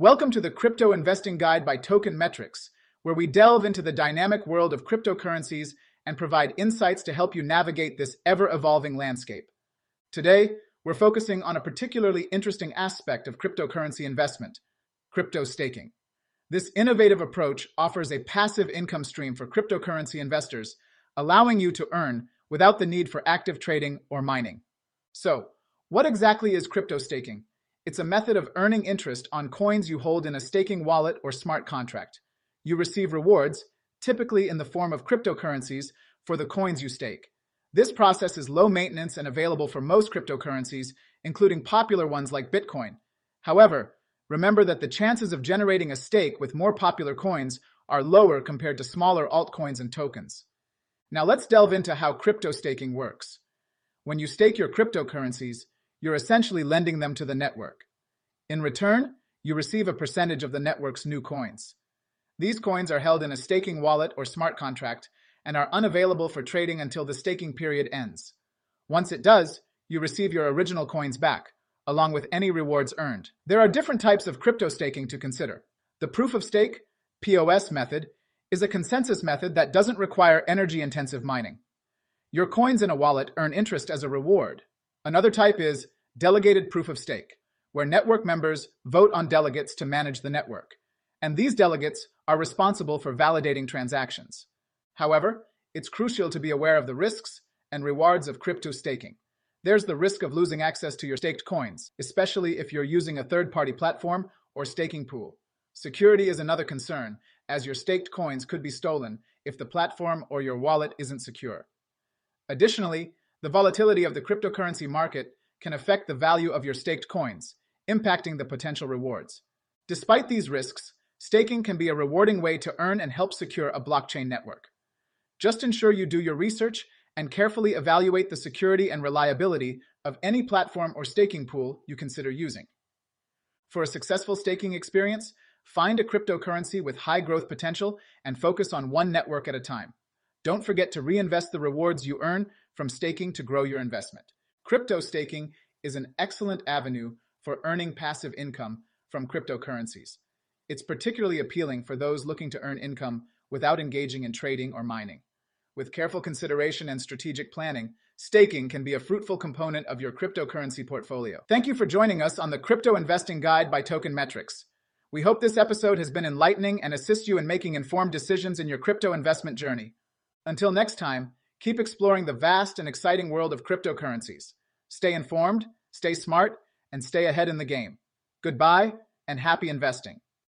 [0.00, 2.70] Welcome to the Crypto Investing Guide by Token Metrics,
[3.02, 5.70] where we delve into the dynamic world of cryptocurrencies
[6.06, 9.48] and provide insights to help you navigate this ever evolving landscape.
[10.12, 10.50] Today,
[10.84, 14.60] we're focusing on a particularly interesting aspect of cryptocurrency investment
[15.10, 15.90] crypto staking.
[16.48, 20.76] This innovative approach offers a passive income stream for cryptocurrency investors,
[21.16, 24.60] allowing you to earn without the need for active trading or mining.
[25.10, 25.48] So,
[25.88, 27.46] what exactly is crypto staking?
[27.88, 31.32] It's a method of earning interest on coins you hold in a staking wallet or
[31.32, 32.20] smart contract.
[32.62, 33.64] You receive rewards,
[34.02, 35.86] typically in the form of cryptocurrencies,
[36.26, 37.28] for the coins you stake.
[37.72, 40.88] This process is low maintenance and available for most cryptocurrencies,
[41.24, 42.96] including popular ones like Bitcoin.
[43.40, 43.94] However,
[44.28, 47.58] remember that the chances of generating a stake with more popular coins
[47.88, 50.44] are lower compared to smaller altcoins and tokens.
[51.10, 53.38] Now let's delve into how crypto staking works.
[54.04, 55.60] When you stake your cryptocurrencies,
[56.00, 57.84] you're essentially lending them to the network.
[58.48, 61.74] In return, you receive a percentage of the network's new coins.
[62.38, 65.08] These coins are held in a staking wallet or smart contract
[65.44, 68.34] and are unavailable for trading until the staking period ends.
[68.88, 71.52] Once it does, you receive your original coins back,
[71.86, 73.30] along with any rewards earned.
[73.46, 75.64] There are different types of crypto staking to consider.
[76.00, 76.80] The proof of stake
[77.22, 78.08] POS method
[78.50, 81.58] is a consensus method that doesn't require energy intensive mining.
[82.30, 84.62] Your coins in a wallet earn interest as a reward.
[85.04, 85.86] Another type is
[86.18, 87.36] delegated proof of stake,
[87.72, 90.72] where network members vote on delegates to manage the network,
[91.22, 94.46] and these delegates are responsible for validating transactions.
[94.94, 99.16] However, it's crucial to be aware of the risks and rewards of crypto staking.
[99.64, 103.24] There's the risk of losing access to your staked coins, especially if you're using a
[103.24, 105.36] third party platform or staking pool.
[105.74, 110.42] Security is another concern, as your staked coins could be stolen if the platform or
[110.42, 111.66] your wallet isn't secure.
[112.48, 117.54] Additionally, the volatility of the cryptocurrency market can affect the value of your staked coins,
[117.88, 119.42] impacting the potential rewards.
[119.86, 123.80] Despite these risks, staking can be a rewarding way to earn and help secure a
[123.80, 124.68] blockchain network.
[125.38, 130.42] Just ensure you do your research and carefully evaluate the security and reliability of any
[130.42, 132.66] platform or staking pool you consider using.
[133.68, 135.34] For a successful staking experience,
[135.64, 139.92] find a cryptocurrency with high growth potential and focus on one network at a time.
[140.44, 144.32] Don't forget to reinvest the rewards you earn from staking to grow your investment.
[144.68, 150.18] Crypto staking is an excellent avenue for earning passive income from cryptocurrencies.
[150.68, 155.22] It's particularly appealing for those looking to earn income without engaging in trading or mining.
[155.74, 160.86] With careful consideration and strategic planning, staking can be a fruitful component of your cryptocurrency
[160.86, 161.40] portfolio.
[161.48, 164.66] Thank you for joining us on the Crypto Investing Guide by Token Metrics.
[165.10, 168.68] We hope this episode has been enlightening and assist you in making informed decisions in
[168.68, 169.94] your crypto investment journey.
[170.44, 174.52] Until next time, keep exploring the vast and exciting world of cryptocurrencies.
[174.88, 176.58] Stay informed, stay smart,
[176.92, 177.98] and stay ahead in the game.
[178.42, 178.94] Goodbye
[179.26, 180.20] and happy investing.